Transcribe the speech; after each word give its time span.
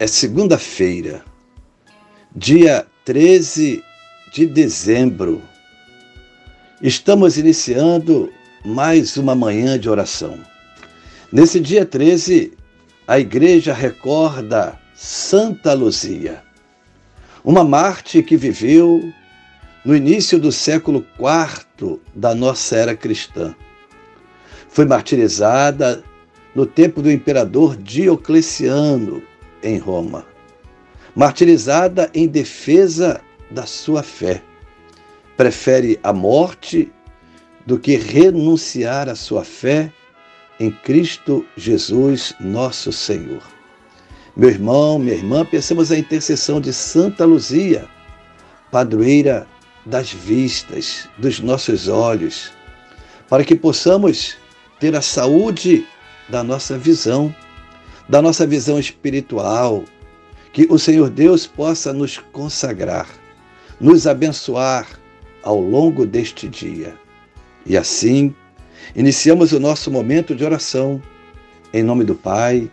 é 0.00 0.06
segunda-feira, 0.06 1.22
dia 2.34 2.86
13 3.04 3.84
de 4.32 4.46
dezembro. 4.46 5.42
Estamos 6.80 7.36
iniciando 7.36 8.32
mais 8.64 9.18
uma 9.18 9.34
manhã 9.34 9.78
de 9.78 9.90
oração. 9.90 10.38
Nesse 11.30 11.60
dia 11.60 11.84
13, 11.84 12.54
a 13.06 13.20
igreja 13.20 13.74
recorda 13.74 14.80
Santa 14.94 15.74
Luzia, 15.74 16.42
uma 17.44 17.62
Marte 17.62 18.22
que 18.22 18.38
viveu 18.38 19.12
no 19.84 19.94
início 19.94 20.38
do 20.38 20.50
século 20.50 21.06
IV 21.18 22.00
da 22.14 22.34
nossa 22.34 22.74
era 22.74 22.96
cristã. 22.96 23.54
Foi 24.70 24.86
martirizada 24.86 26.02
no 26.54 26.64
tempo 26.64 27.02
do 27.02 27.12
imperador 27.12 27.76
Diocleciano, 27.76 29.28
em 29.62 29.78
Roma, 29.78 30.26
martirizada 31.14 32.10
em 32.14 32.26
defesa 32.26 33.20
da 33.50 33.66
sua 33.66 34.02
fé. 34.02 34.42
Prefere 35.36 35.98
a 36.02 36.12
morte 36.12 36.92
do 37.66 37.78
que 37.78 37.96
renunciar 37.96 39.08
à 39.08 39.14
sua 39.14 39.44
fé 39.44 39.92
em 40.58 40.70
Cristo 40.70 41.46
Jesus, 41.56 42.34
nosso 42.38 42.92
Senhor. 42.92 43.42
Meu 44.36 44.48
irmão, 44.48 44.98
minha 44.98 45.14
irmã, 45.14 45.44
pensemos 45.44 45.90
a 45.90 45.98
intercessão 45.98 46.60
de 46.60 46.72
Santa 46.72 47.24
Luzia, 47.24 47.88
padroeira 48.70 49.46
das 49.84 50.12
vistas, 50.12 51.08
dos 51.18 51.40
nossos 51.40 51.88
olhos, 51.88 52.52
para 53.28 53.44
que 53.44 53.56
possamos 53.56 54.36
ter 54.78 54.94
a 54.94 55.00
saúde 55.00 55.86
da 56.28 56.44
nossa 56.44 56.78
visão 56.78 57.34
da 58.10 58.20
nossa 58.20 58.44
visão 58.44 58.76
espiritual, 58.76 59.84
que 60.52 60.66
o 60.68 60.76
Senhor 60.80 61.08
Deus 61.08 61.46
possa 61.46 61.92
nos 61.92 62.18
consagrar, 62.18 63.08
nos 63.80 64.04
abençoar 64.04 65.00
ao 65.44 65.60
longo 65.60 66.04
deste 66.04 66.48
dia. 66.48 66.92
E 67.64 67.76
assim, 67.76 68.34
iniciamos 68.96 69.52
o 69.52 69.60
nosso 69.60 69.92
momento 69.92 70.34
de 70.34 70.44
oração, 70.44 71.00
em 71.72 71.84
nome 71.84 72.02
do 72.02 72.16
Pai, 72.16 72.68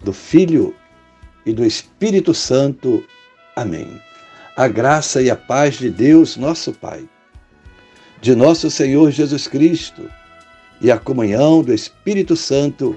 do 0.00 0.12
Filho 0.12 0.72
e 1.44 1.52
do 1.52 1.64
Espírito 1.64 2.32
Santo. 2.32 3.04
Amém. 3.56 4.00
A 4.56 4.68
graça 4.68 5.20
e 5.20 5.28
a 5.28 5.34
paz 5.34 5.74
de 5.74 5.90
Deus, 5.90 6.36
nosso 6.36 6.72
Pai, 6.72 7.04
de 8.20 8.36
nosso 8.36 8.70
Senhor 8.70 9.10
Jesus 9.10 9.48
Cristo 9.48 10.08
e 10.80 10.88
a 10.88 10.98
comunhão 11.00 11.64
do 11.64 11.74
Espírito 11.74 12.36
Santo 12.36 12.96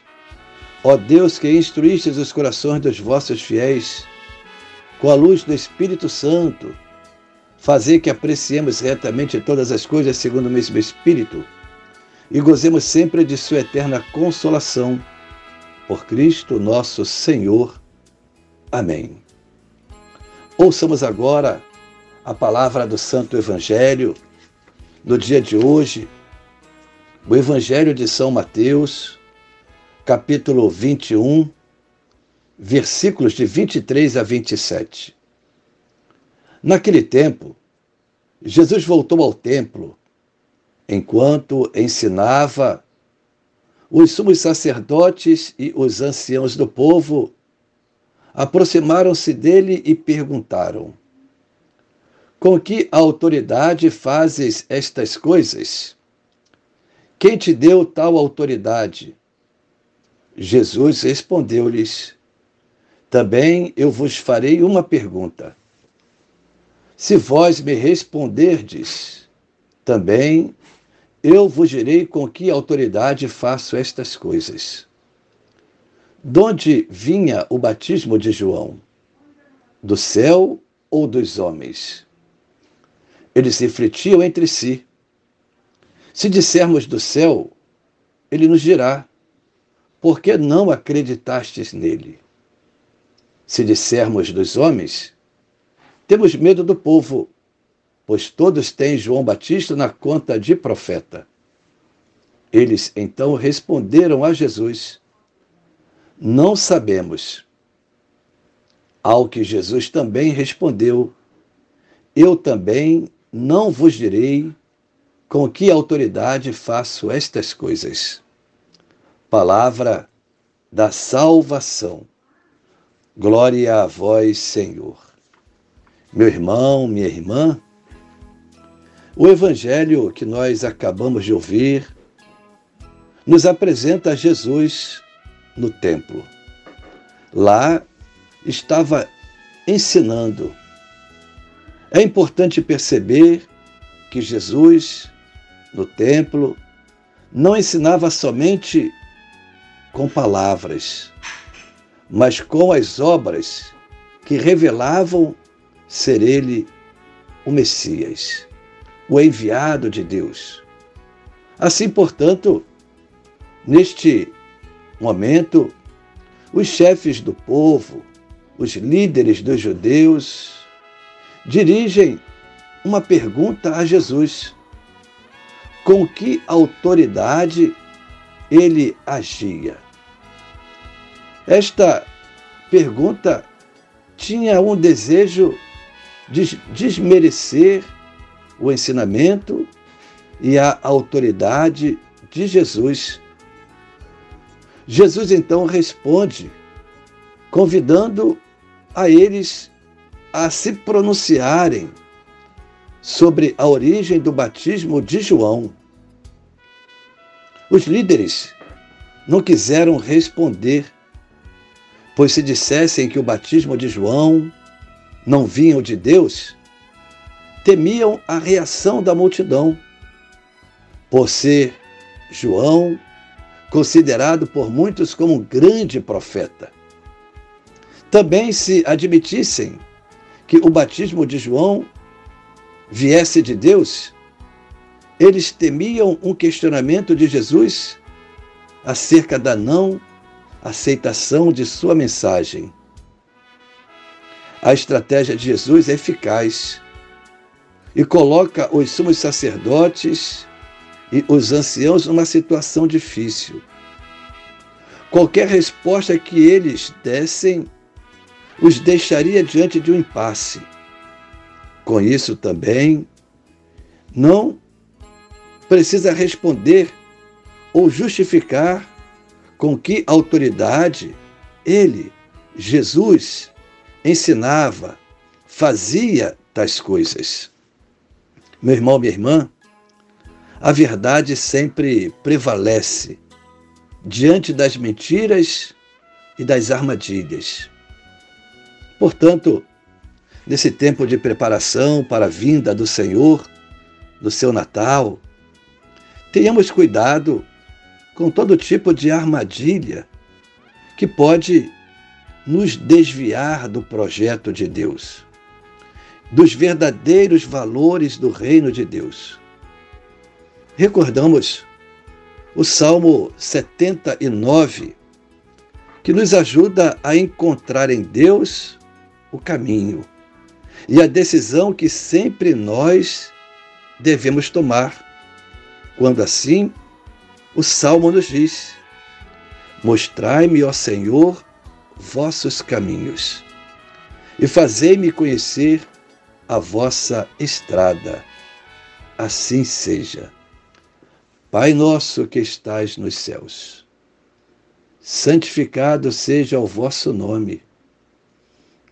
Ó 0.83 0.97
Deus 0.97 1.37
que 1.37 1.51
instruístes 1.51 2.17
os 2.17 2.33
corações 2.33 2.81
dos 2.81 2.99
vossos 2.99 3.41
fiéis, 3.41 4.05
com 4.99 5.11
a 5.11 5.15
luz 5.15 5.43
do 5.43 5.53
Espírito 5.53 6.09
Santo, 6.09 6.75
fazer 7.57 7.99
que 7.99 8.09
apreciemos 8.09 8.79
retamente 8.79 9.39
todas 9.39 9.71
as 9.71 9.85
coisas 9.85 10.17
segundo 10.17 10.47
o 10.47 10.49
mesmo 10.49 10.79
Espírito 10.79 11.45
e 12.31 12.39
gozemos 12.39 12.83
sempre 12.83 13.23
de 13.23 13.37
Sua 13.37 13.59
eterna 13.59 14.03
consolação. 14.11 14.99
Por 15.87 16.05
Cristo 16.05 16.59
nosso 16.59 17.03
Senhor. 17.03 17.79
Amém. 18.71 19.17
Ouçamos 20.57 21.03
agora 21.03 21.61
a 22.23 22.33
palavra 22.33 22.87
do 22.87 22.97
Santo 22.97 23.37
Evangelho 23.37 24.15
no 25.03 25.17
dia 25.17 25.41
de 25.41 25.57
hoje, 25.57 26.07
o 27.27 27.35
Evangelho 27.35 27.93
de 27.93 28.07
São 28.07 28.31
Mateus 28.31 29.19
capítulo 30.05 30.67
21, 30.67 31.47
versículos 32.57 33.33
de 33.33 33.45
23 33.45 34.17
a 34.17 34.23
27. 34.23 35.15
Naquele 36.61 37.03
tempo, 37.03 37.55
Jesus 38.43 38.83
voltou 38.83 39.21
ao 39.21 39.33
templo. 39.33 39.95
Enquanto 40.89 41.71
ensinava, 41.75 42.83
os 43.89 44.11
sumos 44.11 44.39
sacerdotes 44.39 45.53
e 45.57 45.71
os 45.75 46.01
anciãos 46.01 46.55
do 46.55 46.67
povo 46.67 47.31
aproximaram-se 48.33 49.33
dele 49.33 49.83
e 49.85 49.93
perguntaram: 49.93 50.93
Com 52.39 52.59
que 52.59 52.89
autoridade 52.91 53.89
fazes 53.91 54.65
estas 54.67 55.15
coisas? 55.15 55.95
Quem 57.19 57.37
te 57.37 57.53
deu 57.53 57.85
tal 57.85 58.17
autoridade? 58.17 59.15
Jesus 60.43 61.03
respondeu-lhes: 61.03 62.15
Também 63.11 63.73
eu 63.77 63.91
vos 63.91 64.17
farei 64.17 64.63
uma 64.63 64.81
pergunta. 64.81 65.55
Se 66.97 67.15
vós 67.15 67.61
me 67.61 67.75
responderdes, 67.75 69.29
também 69.85 70.55
eu 71.21 71.47
vos 71.47 71.69
direi 71.69 72.07
com 72.07 72.27
que 72.27 72.49
autoridade 72.49 73.27
faço 73.27 73.77
estas 73.77 74.15
coisas. 74.15 74.87
Donde 76.23 76.87
vinha 76.89 77.45
o 77.47 77.59
batismo 77.59 78.17
de 78.17 78.31
João? 78.31 78.81
Do 79.81 79.95
céu 79.95 80.59
ou 80.89 81.05
dos 81.05 81.37
homens? 81.37 82.03
Eles 83.35 83.59
refletiam 83.59 84.23
entre 84.23 84.47
si. 84.47 84.83
Se 86.11 86.27
dissermos 86.27 86.87
do 86.87 86.99
céu, 86.99 87.51
ele 88.31 88.47
nos 88.47 88.61
dirá: 88.61 89.07
por 90.01 90.19
que 90.19 90.35
não 90.35 90.71
acreditastes 90.71 91.71
nele? 91.71 92.17
Se 93.45 93.63
dissermos 93.63 94.33
dos 94.33 94.57
homens, 94.57 95.13
temos 96.07 96.33
medo 96.33 96.63
do 96.63 96.75
povo, 96.75 97.29
pois 98.05 98.27
todos 98.27 98.71
têm 98.71 98.97
João 98.97 99.23
Batista 99.23 99.75
na 99.75 99.89
conta 99.89 100.39
de 100.39 100.55
profeta. 100.55 101.27
Eles 102.51 102.91
então 102.95 103.35
responderam 103.35 104.25
a 104.25 104.33
Jesus: 104.33 104.99
Não 106.19 106.55
sabemos. 106.55 107.45
Ao 109.03 109.29
que 109.29 109.43
Jesus 109.43 109.87
também 109.87 110.31
respondeu: 110.31 111.13
Eu 112.15 112.35
também 112.35 113.07
não 113.31 113.69
vos 113.69 113.93
direi 113.93 114.51
com 115.29 115.49
que 115.49 115.69
autoridade 115.69 116.51
faço 116.51 117.11
estas 117.11 117.53
coisas 117.53 118.21
palavra 119.31 120.09
da 120.69 120.91
salvação. 120.91 122.05
Glória 123.17 123.81
a 123.81 123.87
vós, 123.87 124.37
Senhor. 124.37 124.97
Meu 126.11 126.27
irmão, 126.27 126.85
minha 126.85 127.07
irmã, 127.07 127.57
o 129.15 129.29
evangelho 129.29 130.11
que 130.11 130.25
nós 130.25 130.65
acabamos 130.65 131.23
de 131.23 131.31
ouvir 131.31 131.87
nos 133.25 133.45
apresenta 133.45 134.17
Jesus 134.17 135.01
no 135.55 135.69
templo. 135.69 136.25
Lá 137.33 137.81
estava 138.45 139.07
ensinando. 139.65 140.53
É 141.89 142.01
importante 142.01 142.61
perceber 142.61 143.47
que 144.11 144.19
Jesus, 144.19 145.09
no 145.73 145.85
templo, 145.85 146.57
não 147.31 147.55
ensinava 147.55 148.09
somente 148.09 148.91
com 149.91 150.07
palavras, 150.07 151.11
mas 152.09 152.39
com 152.39 152.71
as 152.71 152.99
obras 152.99 153.73
que 154.25 154.37
revelavam 154.37 155.35
ser 155.87 156.21
ele 156.21 156.67
o 157.45 157.51
Messias, 157.51 158.47
o 159.09 159.19
enviado 159.19 159.89
de 159.89 160.03
Deus. 160.03 160.63
Assim, 161.59 161.89
portanto, 161.89 162.63
neste 163.67 164.31
momento, 164.99 165.73
os 166.53 166.67
chefes 166.67 167.19
do 167.19 167.33
povo, 167.33 168.03
os 168.57 168.75
líderes 168.75 169.41
dos 169.41 169.59
judeus, 169.59 170.53
dirigem 171.45 172.19
uma 172.83 173.01
pergunta 173.01 173.75
a 173.75 173.85
Jesus: 173.85 174.55
com 175.83 176.07
que 176.07 176.41
autoridade 176.47 177.75
ele 178.51 178.95
agia? 179.05 179.77
Esta 181.47 182.05
pergunta 182.69 183.43
tinha 184.15 184.61
um 184.61 184.75
desejo 184.75 185.57
de 186.29 186.57
desmerecer 186.73 187.83
o 188.59 188.71
ensinamento 188.71 189.67
e 190.39 190.57
a 190.57 190.77
autoridade 190.83 191.97
de 192.29 192.47
Jesus. 192.47 193.19
Jesus 194.87 195.31
então 195.31 195.65
responde, 195.65 196.51
convidando 197.49 198.37
a 198.93 199.09
eles 199.09 199.71
a 200.31 200.49
se 200.49 200.73
pronunciarem 200.73 201.89
sobre 203.01 203.55
a 203.57 203.67
origem 203.67 204.19
do 204.19 204.31
batismo 204.31 205.01
de 205.01 205.19
João. 205.19 205.73
Os 207.71 207.85
líderes 207.87 208.53
não 209.25 209.41
quiseram 209.41 209.95
responder, 209.95 210.91
pois 212.17 212.33
se 212.33 212.43
dissessem 212.43 213.07
que 213.07 213.17
o 213.17 213.23
batismo 213.23 213.77
de 213.77 213.87
João 213.87 214.51
não 215.25 215.45
vinha 215.45 215.81
de 215.81 215.95
Deus, 215.95 216.53
temiam 217.63 218.19
a 218.27 218.37
reação 218.37 219.01
da 219.01 219.15
multidão, 219.15 219.79
por 221.09 221.29
ser 221.29 221.73
João 222.29 222.99
considerado 223.69 224.45
por 224.45 224.69
muitos 224.69 225.15
como 225.15 225.35
um 225.35 225.39
grande 225.39 226.01
profeta. 226.01 226.73
Também 228.11 228.51
se 228.51 228.83
admitissem 228.85 229.79
que 230.45 230.57
o 230.57 230.69
batismo 230.69 231.25
de 231.25 231.37
João 231.37 231.85
viesse 232.91 233.41
de 233.41 233.55
Deus, 233.55 234.13
eles 235.21 235.51
temiam 235.51 236.17
um 236.23 236.33
questionamento 236.33 237.15
de 237.15 237.27
Jesus 237.27 237.99
acerca 238.83 239.37
da 239.37 239.55
não 239.55 240.01
aceitação 240.63 241.53
de 241.53 241.63
sua 241.63 241.93
mensagem. 241.93 242.73
A 244.63 244.73
estratégia 244.73 245.35
de 245.35 245.45
Jesus 245.45 245.89
é 245.89 245.93
eficaz 245.93 246.81
e 247.95 248.03
coloca 248.03 248.67
os 248.75 248.89
sumos 248.89 249.19
sacerdotes 249.19 250.47
e 251.11 251.23
os 251.27 251.51
anciãos 251.51 252.07
numa 252.07 252.25
situação 252.25 252.87
difícil. 252.87 253.61
Qualquer 255.11 255.47
resposta 255.47 256.17
que 256.17 256.39
eles 256.39 256.91
dessem 257.03 257.65
os 258.59 258.79
deixaria 258.79 259.43
diante 259.43 259.79
de 259.79 259.91
um 259.91 259.99
impasse. 259.99 260.59
Com 261.85 262.01
isso 262.01 262.35
também, 262.35 263.07
não 264.15 264.60
precisa 265.71 266.11
responder 266.11 266.91
ou 267.71 267.89
justificar 267.89 268.85
com 269.57 269.77
que 269.77 270.03
autoridade 270.05 271.15
ele, 271.65 272.11
Jesus, 272.57 273.49
ensinava, 274.03 274.99
fazia 275.47 276.37
tais 276.53 276.81
coisas. 276.81 277.49
Meu 278.61 278.75
irmão, 278.75 278.99
minha 278.99 279.13
irmã, 279.13 279.49
a 280.59 280.73
verdade 280.73 281.37
sempre 281.37 282.13
prevalece 282.21 283.17
diante 284.05 284.51
das 284.51 284.75
mentiras 284.75 285.73
e 286.37 286.43
das 286.43 286.69
armadilhas. 286.69 287.69
Portanto, 288.99 289.63
nesse 290.45 290.69
tempo 290.69 291.07
de 291.07 291.17
preparação 291.17 292.03
para 292.03 292.25
a 292.25 292.29
vinda 292.29 292.75
do 292.75 292.85
Senhor, 292.85 293.49
do 294.19 294.29
seu 294.29 294.51
Natal, 294.51 295.17
tenhamos 296.31 296.71
cuidado 296.71 297.45
com 298.15 298.29
todo 298.29 298.57
tipo 298.57 298.93
de 298.93 299.11
armadilha 299.11 300.07
que 300.97 301.07
pode 301.07 301.71
nos 302.45 302.75
desviar 302.75 303.67
do 303.67 303.81
projeto 303.81 304.51
de 304.51 304.67
Deus, 304.67 305.25
dos 306.31 306.53
verdadeiros 306.53 307.43
valores 307.43 308.17
do 308.17 308.29
reino 308.29 308.71
de 308.71 308.85
Deus. 308.85 309.39
Recordamos 310.75 311.65
o 312.55 312.63
Salmo 312.63 313.31
79, 313.37 314.95
que 316.03 316.13
nos 316.13 316.33
ajuda 316.33 316.97
a 317.03 317.15
encontrar 317.15 317.89
em 317.89 318.01
Deus 318.01 318.77
o 319.31 319.39
caminho 319.39 320.03
e 320.87 321.01
a 321.01 321.07
decisão 321.07 321.71
que 321.71 321.87
sempre 321.87 322.53
nós 322.53 323.31
devemos 323.99 324.49
tomar. 324.49 325.10
Quando 326.01 326.23
assim, 326.23 326.73
o 327.53 327.61
Salmo 327.61 328.11
nos 328.11 328.25
diz: 328.25 328.73
Mostrai-me, 329.83 330.63
ó 330.63 330.73
Senhor, 330.73 331.45
vossos 331.95 332.59
caminhos, 332.59 333.43
e 334.39 334.47
fazei-me 334.47 335.11
conhecer 335.11 335.87
a 336.49 336.57
vossa 336.57 337.29
estrada. 337.39 338.25
Assim 339.15 339.63
seja. 339.63 340.33
Pai 341.51 341.71
nosso 341.71 342.25
que 342.25 342.39
estais 342.39 342.97
nos 342.97 343.15
céus, 343.15 343.85
santificado 344.99 346.11
seja 346.11 346.59
o 346.59 346.65
vosso 346.65 347.13
nome 347.13 347.61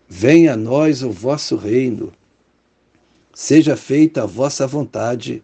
Venha 0.08 0.54
a 0.54 0.58
nós 0.58 1.02
o 1.02 1.10
vosso 1.10 1.56
reino. 1.56 2.14
Seja 3.34 3.76
feita 3.76 4.22
a 4.22 4.28
vossa 4.28 4.68
vontade, 4.68 5.44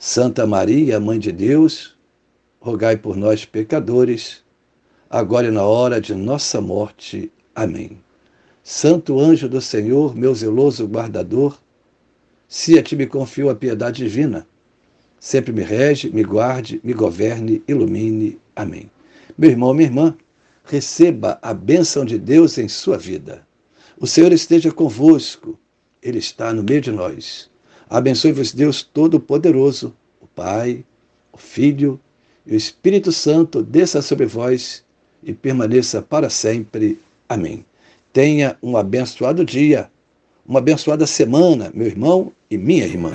Santa 0.00 0.46
Maria, 0.46 1.00
Mãe 1.00 1.18
de 1.18 1.32
Deus, 1.32 1.98
rogai 2.60 2.96
por 2.96 3.16
nós, 3.16 3.44
pecadores, 3.44 4.44
agora 5.10 5.48
e 5.48 5.50
na 5.50 5.64
hora 5.64 6.00
de 6.00 6.14
nossa 6.14 6.60
morte. 6.60 7.32
Amém. 7.52 7.98
Santo 8.62 9.18
anjo 9.18 9.48
do 9.48 9.60
Senhor, 9.60 10.14
meu 10.14 10.32
zeloso 10.36 10.86
guardador, 10.86 11.58
se 12.46 12.78
a 12.78 12.82
ti 12.82 12.94
me 12.94 13.08
confio 13.08 13.50
a 13.50 13.56
piedade 13.56 14.04
divina, 14.04 14.46
sempre 15.18 15.52
me 15.52 15.64
rege, 15.64 16.10
me 16.10 16.22
guarde, 16.22 16.80
me 16.84 16.92
governe, 16.92 17.60
ilumine. 17.66 18.38
Amém. 18.54 18.88
Meu 19.36 19.50
irmão, 19.50 19.74
minha 19.74 19.88
irmã, 19.88 20.16
receba 20.62 21.40
a 21.42 21.52
bênção 21.52 22.04
de 22.04 22.18
Deus 22.20 22.56
em 22.56 22.68
sua 22.68 22.96
vida. 22.96 23.44
O 23.98 24.06
Senhor 24.06 24.32
esteja 24.32 24.70
convosco, 24.70 25.58
Ele 26.00 26.18
está 26.18 26.52
no 26.54 26.62
meio 26.62 26.80
de 26.80 26.92
nós. 26.92 27.50
Abençoe-vos, 27.88 28.52
Deus 28.52 28.82
Todo-Poderoso, 28.82 29.94
o 30.20 30.26
Pai, 30.26 30.84
o 31.32 31.38
Filho 31.38 31.98
e 32.46 32.52
o 32.52 32.56
Espírito 32.56 33.12
Santo, 33.12 33.62
desça 33.62 34.02
sobre 34.02 34.26
vós 34.26 34.84
e 35.22 35.32
permaneça 35.32 36.02
para 36.02 36.28
sempre. 36.28 37.00
Amém. 37.28 37.64
Tenha 38.12 38.56
um 38.62 38.76
abençoado 38.76 39.44
dia, 39.44 39.90
uma 40.46 40.58
abençoada 40.58 41.06
semana, 41.06 41.70
meu 41.74 41.86
irmão 41.86 42.32
e 42.50 42.58
minha 42.58 42.84
irmã. 42.84 43.12